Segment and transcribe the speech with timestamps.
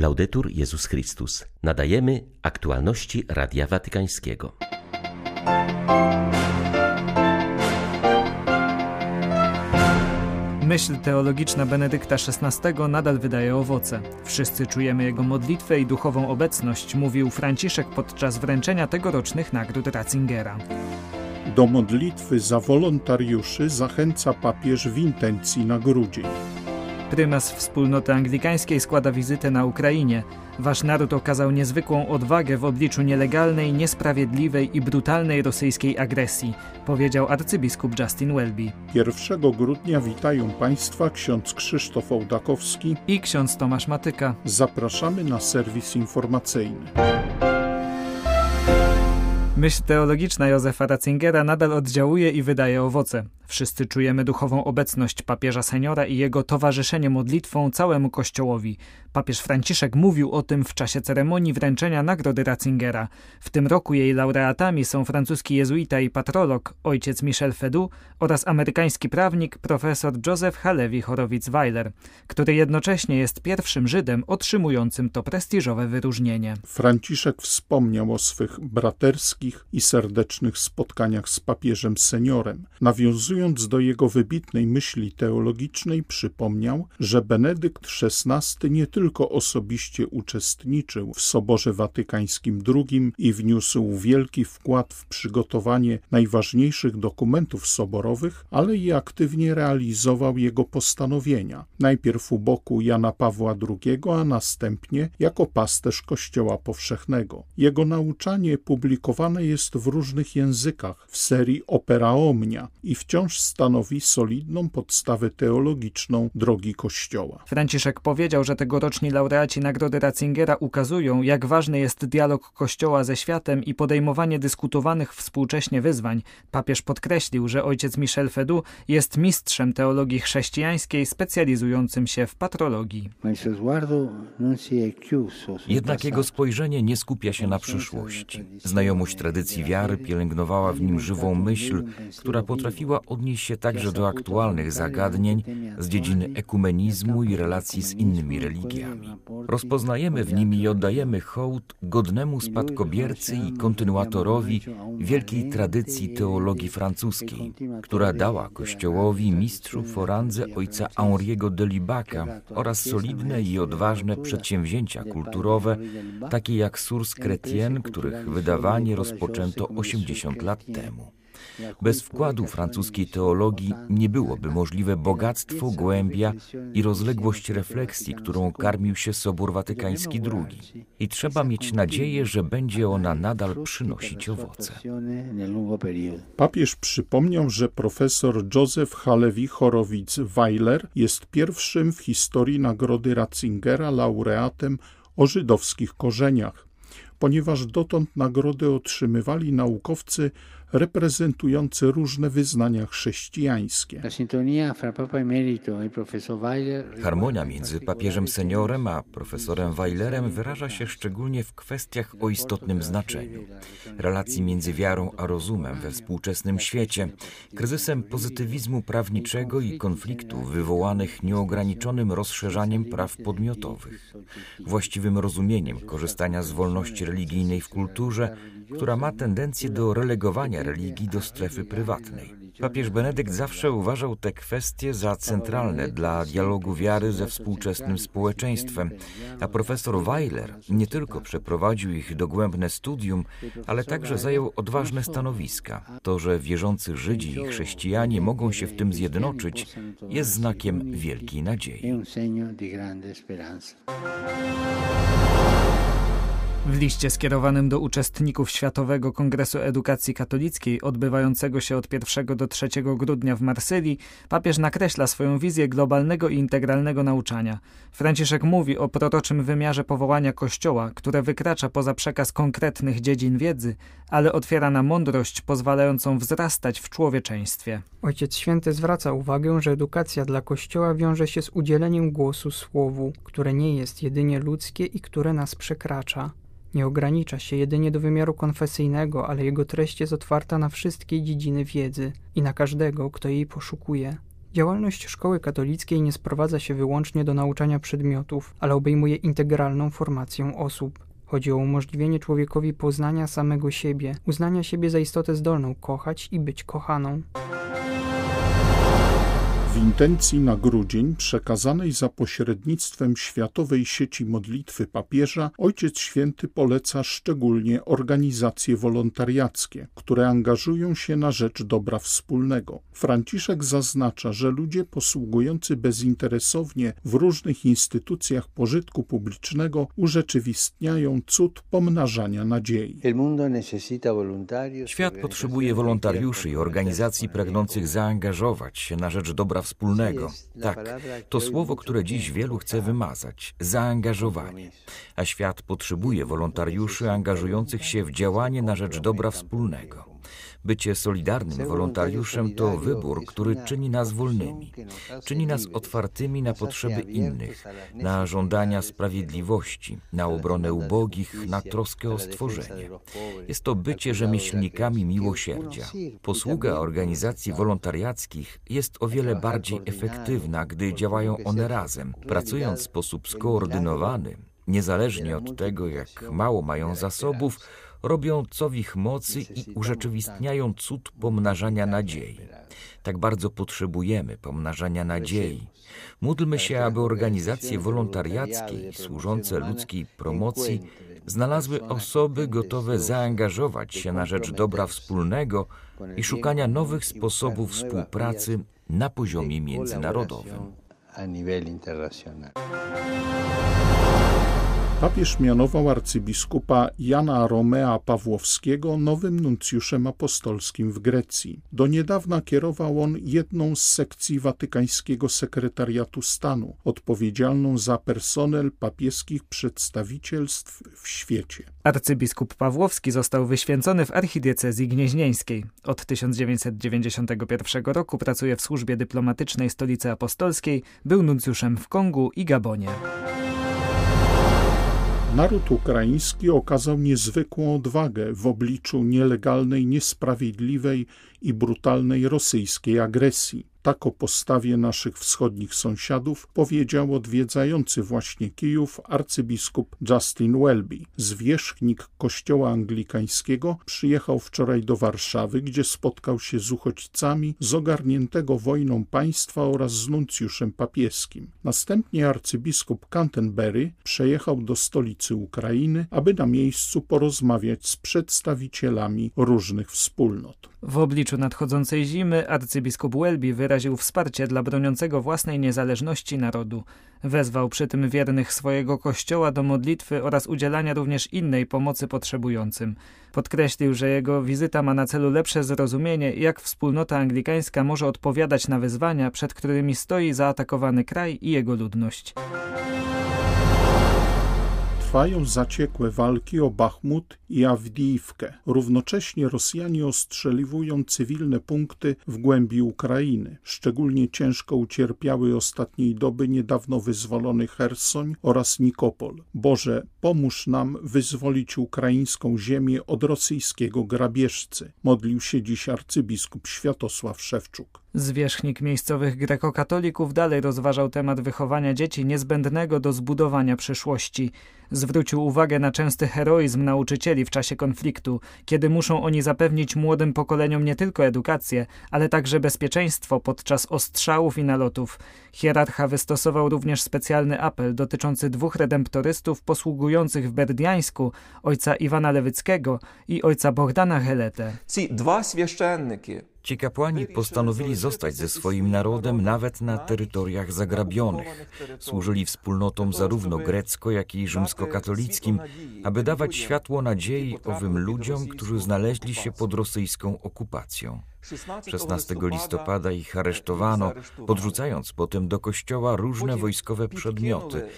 [0.00, 1.44] Laudetur Jezus Chrystus.
[1.62, 4.52] Nadajemy aktualności Radia Watykańskiego.
[10.62, 14.00] Myśl teologiczna Benedykta XVI nadal wydaje owoce.
[14.24, 20.58] Wszyscy czujemy jego modlitwę i duchową obecność, mówił Franciszek podczas wręczenia tegorocznych nagród Ratzingera.
[21.56, 26.26] Do modlitwy za wolontariuszy zachęca papież w intencji na grudzień.
[27.10, 30.22] Prymas wspólnoty anglikańskiej składa wizytę na Ukrainie.
[30.58, 36.54] Wasz naród okazał niezwykłą odwagę w obliczu nielegalnej, niesprawiedliwej i brutalnej rosyjskiej agresji,
[36.86, 38.72] powiedział arcybiskup Justin Welby.
[38.94, 44.34] 1 grudnia witają Państwa ksiądz Krzysztof Ołdakowski i ksiądz Tomasz Matyka.
[44.44, 46.86] Zapraszamy na serwis informacyjny.
[49.56, 53.24] Myśl teologiczna Józefa Ratzingera nadal oddziałuje i wydaje owoce.
[53.50, 58.78] Wszyscy czujemy duchową obecność papieża seniora i jego towarzyszenie modlitwą całemu Kościołowi.
[59.12, 63.08] Papież Franciszek mówił o tym w czasie ceremonii wręczenia Nagrody Ratzingera.
[63.40, 69.08] W tym roku jej laureatami są francuski jezuita i patrolog ojciec Michel Fedu oraz amerykański
[69.08, 71.90] prawnik profesor Joseph Halevi Horowitz-Weiler,
[72.26, 76.54] który jednocześnie jest pierwszym Żydem otrzymującym to prestiżowe wyróżnienie.
[76.66, 84.08] Franciszek wspomniał o swych braterskich i serdecznych spotkaniach z papieżem seniorem, nawiązując Nawiązując do jego
[84.08, 93.12] wybitnej myśli teologicznej, przypomniał, że Benedykt XVI nie tylko osobiście uczestniczył w Soborze Watykańskim II
[93.18, 101.64] i wniósł wielki wkład w przygotowanie najważniejszych dokumentów soborowych, ale i aktywnie realizował jego postanowienia.
[101.78, 107.44] Najpierw u boku Jana Pawła II, a następnie jako pasterz Kościoła Powszechnego.
[107.56, 114.00] Jego nauczanie publikowane jest w różnych językach w serii Opera Omnia i wciąż wciąż stanowi
[114.00, 117.44] solidną podstawę teologiczną drogi Kościoła.
[117.46, 123.64] Franciszek powiedział, że tegoroczni laureaci Nagrody Ratzingera ukazują, jak ważny jest dialog Kościoła ze światem
[123.64, 126.22] i podejmowanie dyskutowanych współcześnie wyzwań.
[126.50, 133.10] Papież podkreślił, że ojciec Michel Fedu jest mistrzem teologii chrześcijańskiej specjalizującym się w patrologii.
[135.68, 138.44] Jednak jego spojrzenie nie skupia się na przyszłości.
[138.64, 141.84] Znajomość tradycji wiary pielęgnowała w nim żywą myśl,
[142.18, 145.42] która potrafiła odnieść się także do aktualnych zagadnień
[145.78, 149.08] z dziedziny ekumenizmu i relacji z innymi religiami.
[149.48, 154.60] Rozpoznajemy w nim i oddajemy hołd godnemu spadkobiercy i kontynuatorowi
[154.98, 162.80] wielkiej tradycji teologii francuskiej, która dała Kościołowi mistrzów o randze ojca Henriego de Libaca oraz
[162.80, 165.76] solidne i odważne przedsięwzięcia kulturowe,
[166.30, 171.19] takie jak Source Chrétienne, których wydawanie rozpoczęto 80 lat temu.
[171.82, 176.32] Bez wkładu francuskiej teologii nie byłoby możliwe bogactwo, głębia
[176.74, 180.86] i rozległość refleksji, którą karmił się Sobór Watykański II.
[181.00, 184.72] I trzeba mieć nadzieję, że będzie ona nadal przynosić owoce.
[186.36, 194.78] Papież przypomniał, że profesor Józef Halevi Horowitz-Weiler jest pierwszym w historii Nagrody Ratzingera laureatem
[195.16, 196.66] o żydowskich korzeniach,
[197.18, 200.30] ponieważ dotąd nagrody otrzymywali naukowcy
[200.72, 204.02] reprezentujące różne wyznania chrześcijańskie.
[207.02, 213.44] Harmonia między papieżem seniorem a profesorem Weilerem wyraża się szczególnie w kwestiach o istotnym znaczeniu.
[213.98, 217.08] Relacji między wiarą a rozumem we współczesnym świecie,
[217.54, 224.14] kryzysem pozytywizmu prawniczego i konfliktów wywołanych nieograniczonym rozszerzaniem praw podmiotowych,
[224.66, 228.36] właściwym rozumieniem korzystania z wolności religijnej w kulturze,
[228.74, 232.40] która ma tendencję do relegowania religii do strefy prywatnej.
[232.60, 238.90] Papież Benedykt zawsze uważał te kwestie za centralne dla dialogu wiary ze współczesnym społeczeństwem,
[239.40, 243.24] a profesor Weiler nie tylko przeprowadził ich dogłębne studium,
[243.66, 245.84] ale także zajął odważne stanowiska.
[246.02, 249.66] To, że wierzący Żydzi i chrześcijanie mogą się w tym zjednoczyć,
[250.08, 252.02] jest znakiem wielkiej nadziei.
[256.66, 262.68] W liście skierowanym do uczestników Światowego Kongresu Edukacji Katolickiej, odbywającego się od 1 do 3
[262.82, 263.98] grudnia w Marsylii,
[264.28, 267.58] papież nakreśla swoją wizję globalnego i integralnego nauczania.
[267.92, 273.76] Franciszek mówi o proroczym wymiarze powołania Kościoła, które wykracza poza przekaz konkretnych dziedzin wiedzy,
[274.08, 277.82] ale otwiera na mądrość pozwalającą wzrastać w człowieczeństwie.
[278.02, 283.54] Ojciec Święty zwraca uwagę, że edukacja dla Kościoła wiąże się z udzieleniem głosu Słowu, które
[283.54, 286.30] nie jest jedynie ludzkie i które nas przekracza.
[286.74, 291.64] Nie ogranicza się jedynie do wymiaru konfesyjnego, ale jego treść jest otwarta na wszystkie dziedziny
[291.64, 294.16] wiedzy i na każdego, kto jej poszukuje.
[294.52, 300.98] Działalność szkoły katolickiej nie sprowadza się wyłącznie do nauczania przedmiotów, ale obejmuje integralną formację osób.
[301.26, 306.64] Chodzi o umożliwienie człowiekowi poznania samego siebie, uznania siebie za istotę zdolną kochać i być
[306.64, 307.22] kochaną.
[309.80, 317.84] W intencji na grudzień przekazanej za pośrednictwem Światowej Sieci Modlitwy Papieża Ojciec Święty poleca szczególnie
[317.84, 322.80] organizacje wolontariackie, które angażują się na rzecz dobra wspólnego.
[322.92, 333.00] Franciszek zaznacza, że ludzie posługujący bezinteresownie w różnych instytucjach pożytku publicznego urzeczywistniają cud pomnażania nadziei.
[334.86, 339.69] Świat potrzebuje wolontariuszy i organizacji pragnących zaangażować się na rzecz dobra wspólnego.
[340.62, 340.78] Tak,
[341.28, 344.70] to słowo, które dziś wielu chce wymazać zaangażowanie.
[345.16, 350.09] A świat potrzebuje wolontariuszy angażujących się w działanie na rzecz dobra wspólnego.
[350.64, 354.72] Bycie solidarnym wolontariuszem to wybór, który czyni nas wolnymi,
[355.24, 357.64] czyni nas otwartymi na potrzeby innych,
[357.94, 362.90] na żądania sprawiedliwości, na obronę ubogich, na troskę o stworzenie.
[363.48, 365.90] Jest to bycie rzemieślnikami miłosierdzia.
[366.22, 373.28] Posługa organizacji wolontariackich jest o wiele bardziej efektywna, gdy działają one razem, pracując w sposób
[373.28, 377.58] skoordynowany, niezależnie od tego, jak mało mają zasobów,
[378.02, 382.40] robią co w ich mocy i urzeczywistniają cud pomnażania nadziei.
[383.02, 385.66] Tak bardzo potrzebujemy pomnażania nadziei.
[386.20, 390.80] Módlmy się, aby organizacje wolontariackie służące ludzkiej promocji
[391.26, 395.66] znalazły osoby gotowe zaangażować się na rzecz dobra wspólnego
[396.16, 398.58] i szukania nowych sposobów współpracy
[398.90, 400.72] na poziomie międzynarodowym.
[405.00, 411.60] Papież mianował arcybiskupa Jana Romea Pawłowskiego nowym nuncjuszem apostolskim w Grecji.
[411.72, 420.82] Do niedawna kierował on jedną z sekcji watykańskiego sekretariatu stanu, odpowiedzialną za personel papieskich przedstawicielstw
[420.94, 421.64] w świecie.
[421.84, 425.64] Arcybiskup Pawłowski został wyświęcony w archidiecezji gnieźnieńskiej.
[425.84, 432.88] Od 1991 roku pracuje w służbie dyplomatycznej Stolicy Apostolskiej, był nuncjuszem w Kongu i Gabonie.
[435.36, 441.06] Naród ukraiński okazał niezwykłą odwagę w obliczu nielegalnej, niesprawiedliwej
[441.42, 443.69] i brutalnej rosyjskiej agresji.
[443.82, 450.98] Tak o postawie naszych wschodnich sąsiadów powiedział odwiedzający właśnie Kijów arcybiskup Justin Welby.
[451.16, 459.04] Zwierzchnik kościoła anglikańskiego przyjechał wczoraj do Warszawy, gdzie spotkał się z uchodźcami z ogarniętego wojną
[459.04, 461.50] państwa oraz z nuncjuszem papieskim.
[461.64, 470.69] Następnie arcybiskup Canterbury przejechał do stolicy Ukrainy, aby na miejscu porozmawiać z przedstawicielami różnych wspólnot.
[470.82, 476.84] W obliczu nadchodzącej zimy arcybiskup Welby wyraził wsparcie dla broniącego własnej niezależności narodu.
[477.24, 482.96] Wezwał przy tym wiernych swojego kościoła do modlitwy oraz udzielania również innej pomocy potrzebującym.
[483.32, 488.78] Podkreślił, że jego wizyta ma na celu lepsze zrozumienie, jak wspólnota anglikańska może odpowiadać na
[488.78, 492.34] wyzwania, przed którymi stoi zaatakowany kraj i jego ludność.
[495.10, 498.52] Trwają zaciekłe walki o Bachmut i Awdijiwkę.
[498.66, 503.58] Równocześnie Rosjanie ostrzeliwują cywilne punkty w głębi Ukrainy.
[503.62, 509.36] Szczególnie ciężko ucierpiały ostatniej doby niedawno wyzwolony Hersoń oraz Nikopol.
[509.54, 514.92] Boże, pomóż nam wyzwolić ukraińską ziemię od rosyjskiego grabieżcy.
[515.02, 518.02] Modlił się dziś arcybiskup Światosław Szewczuk.
[518.14, 524.52] Zwierzchnik miejscowych grekokatolików dalej rozważał temat wychowania dzieci niezbędnego do zbudowania przyszłości.
[524.90, 530.84] Zwrócił uwagę na częsty heroizm nauczycieli w czasie konfliktu, kiedy muszą oni zapewnić młodym pokoleniom
[530.84, 535.18] nie tylko edukację, ale także bezpieczeństwo podczas ostrzałów i nalotów.
[535.52, 541.32] Hierarcha wystosował również specjalny apel dotyczący dwóch redemptorystów posługujących w Berdiańsku,
[541.62, 544.72] ojca Iwana Lewyckiego i ojca Bogdana Helete.
[544.88, 546.32] Ci dwa święcenniki
[546.62, 551.70] Ci kapłani postanowili zostać ze swoim narodem nawet na terytoriach zagrabionych.
[551.98, 555.60] Służyli wspólnotom zarówno grecko, jak i rzymskokatolickim,
[556.04, 561.22] aby dawać światło nadziei owym ludziom, którzy znaleźli się pod rosyjską okupacją.
[561.42, 564.12] 16 listopada ich aresztowano,
[564.46, 567.88] podrzucając potem do kościoła różne wojskowe przedmioty,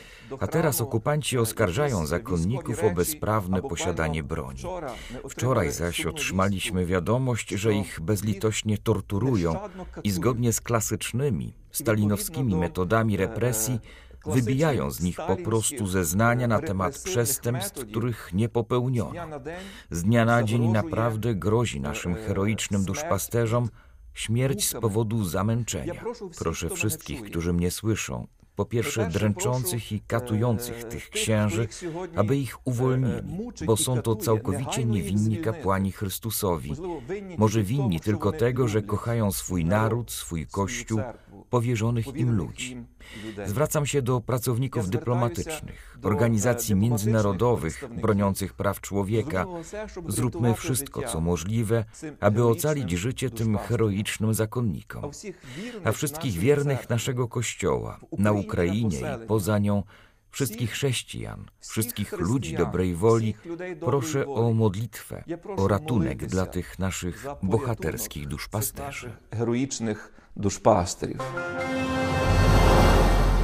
[0.40, 4.62] a teraz okupanci oskarżają zakonników o bezprawne posiadanie broni.
[5.28, 9.56] Wczoraj zaś otrzymaliśmy wiadomość, że ich bezlitośnie torturują
[10.04, 13.80] i zgodnie z klasycznymi, stalinowskimi metodami represji
[14.26, 19.12] wybijają z nich po prostu zeznania na temat przestępstw, których nie popełniono.
[19.90, 23.68] Z dnia na dzień naprawdę grozi naszym heroicznym duszpasterzom,
[24.14, 26.04] Śmierć z powodu zamęczenia.
[26.38, 28.26] Proszę wszystkich, którzy mnie słyszą,
[28.56, 31.68] po pierwsze dręczących i katujących tych księży,
[32.16, 33.22] aby ich uwolnili,
[33.66, 36.72] bo są to całkowicie niewinni kapłani Chrystusowi.
[37.38, 41.00] Może winni tylko tego, że kochają swój naród, swój kościół,
[41.52, 42.76] powierzonych im ludzi.
[43.46, 49.46] Zwracam się do pracowników dyplomatycznych, organizacji międzynarodowych broniących praw człowieka.
[50.08, 51.84] Zróbmy wszystko, co możliwe,
[52.20, 55.10] aby ocalić życie tym heroicznym zakonnikom.
[55.84, 59.82] A wszystkich wiernych naszego Kościoła na Ukrainie i poza nią
[60.32, 63.34] wszystkich chrześcijan, wszystkich ludzi dobrej woli,
[63.80, 65.24] proszę o modlitwę,
[65.56, 69.12] o ratunek dla tych naszych bohaterskich duszpasterzy.
[69.34, 71.32] Heroicznych duszpasterów.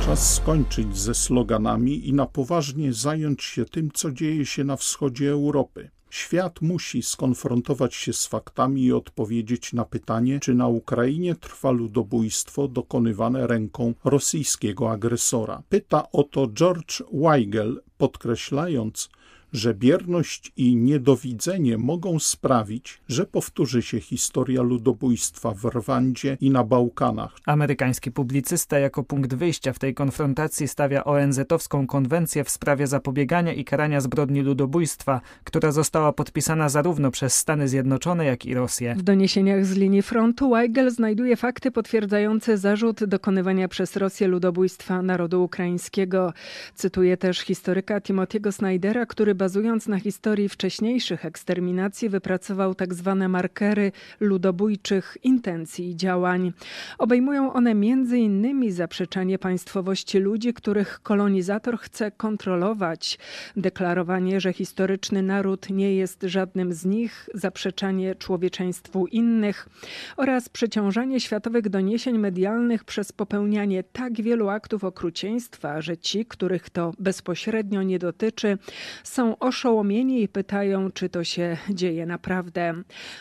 [0.04, 5.30] Czas skończyć ze sloganami i na poważnie zająć się tym, co dzieje się na wschodzie
[5.30, 5.90] Europy.
[6.10, 12.68] Świat musi skonfrontować się z faktami i odpowiedzieć na pytanie, czy na Ukrainie trwa ludobójstwo
[12.68, 15.62] dokonywane ręką rosyjskiego agresora.
[15.68, 19.10] Pyta o to George Weigel, podkreślając,
[19.52, 26.64] że bierność i niedowidzenie mogą sprawić, że powtórzy się historia ludobójstwa w Rwandzie i na
[26.64, 27.36] Bałkanach.
[27.46, 33.64] Amerykański publicysta jako punkt wyjścia w tej konfrontacji stawia ONZ-owską konwencję w sprawie zapobiegania i
[33.64, 38.94] karania zbrodni ludobójstwa, która została podpisana zarówno przez Stany Zjednoczone, jak i Rosję.
[38.94, 45.44] W doniesieniach z linii frontu Weigel znajduje fakty potwierdzające zarzut dokonywania przez Rosję ludobójstwa narodu
[45.44, 46.32] ukraińskiego.
[46.74, 53.92] Cytuje też historyka Timothy'ego Snydera, który bazując na historii wcześniejszych eksterminacji wypracował tak zwane markery
[54.20, 56.52] ludobójczych intencji i działań.
[56.98, 58.72] Obejmują one m.in.
[58.72, 63.18] zaprzeczanie państwowości ludzi, których kolonizator chce kontrolować,
[63.56, 69.68] deklarowanie, że historyczny naród nie jest żadnym z nich, zaprzeczanie człowieczeństwu innych
[70.16, 76.92] oraz przeciążanie światowych doniesień medialnych przez popełnianie tak wielu aktów okrucieństwa, że ci, których to
[76.98, 78.58] bezpośrednio nie dotyczy,
[79.04, 82.74] są oszołomieni i pytają, czy to się dzieje naprawdę.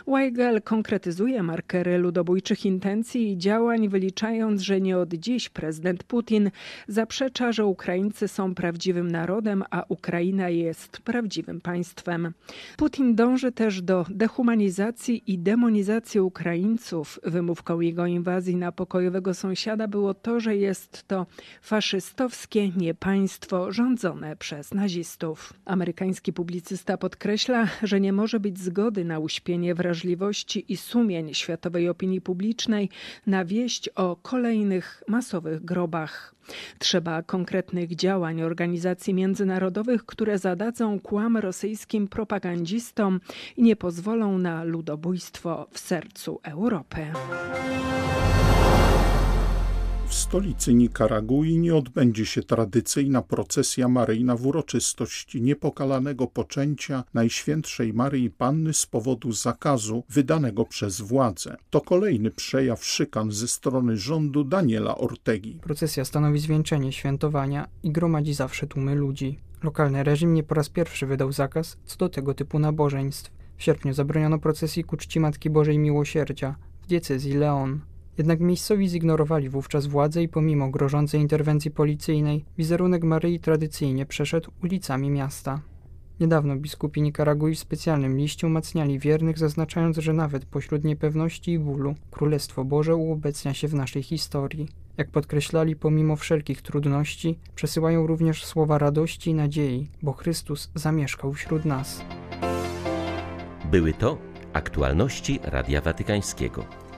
[0.07, 6.51] Weigel konkretyzuje markery ludobójczych intencji i działań, wyliczając, że nie od dziś prezydent Putin
[6.87, 12.33] zaprzecza, że Ukraińcy są prawdziwym narodem, a Ukraina jest prawdziwym państwem.
[12.77, 17.19] Putin dąży też do dehumanizacji i demonizacji Ukraińców.
[17.23, 21.25] Wymówką jego inwazji na pokojowego sąsiada było to, że jest to
[21.61, 25.53] faszystowskie niepaństwo rządzone przez nazistów.
[25.97, 32.21] Amerykański publicysta podkreśla, że nie może być zgody na uśpienie wrażliwości i sumień światowej opinii
[32.21, 32.89] publicznej
[33.27, 36.35] na wieść o kolejnych masowych grobach.
[36.79, 43.19] Trzeba konkretnych działań organizacji międzynarodowych, które zadadzą kłam rosyjskim propagandzistom
[43.57, 47.07] i nie pozwolą na ludobójstwo w sercu Europy.
[50.07, 58.29] W stolicy Nikaragui nie odbędzie się tradycyjna procesja maryjna w uroczystość niepokalanego poczęcia Najświętszej Maryi
[58.29, 61.57] Panny z powodu zakazu wydanego przez władze.
[61.69, 65.59] To kolejny przejaw szykan ze strony rządu Daniela Ortegi.
[65.61, 69.39] Procesja stanowi zwieńczenie świętowania i gromadzi zawsze tłumy ludzi.
[69.63, 73.31] Lokalny reżim nie po raz pierwszy wydał zakaz co do tego typu nabożeństw.
[73.57, 77.79] W sierpniu zabroniono procesji ku czci Matki Bożej Miłosierdzia w diecezji Leon.
[78.17, 85.09] Jednak miejscowi zignorowali wówczas władzę i pomimo grożącej interwencji policyjnej, wizerunek Maryi tradycyjnie przeszedł ulicami
[85.09, 85.61] miasta.
[86.19, 91.95] Niedawno biskupi Nikaragui w specjalnym liście umacniali wiernych, zaznaczając, że nawet pośród niepewności i bólu
[92.11, 94.67] Królestwo Boże uobecnia się w naszej historii.
[94.97, 101.65] Jak podkreślali, pomimo wszelkich trudności, przesyłają również słowa radości i nadziei, bo Chrystus zamieszkał wśród
[101.65, 102.01] nas.
[103.71, 104.17] Były to
[104.53, 106.86] aktualności Radia Watykańskiego.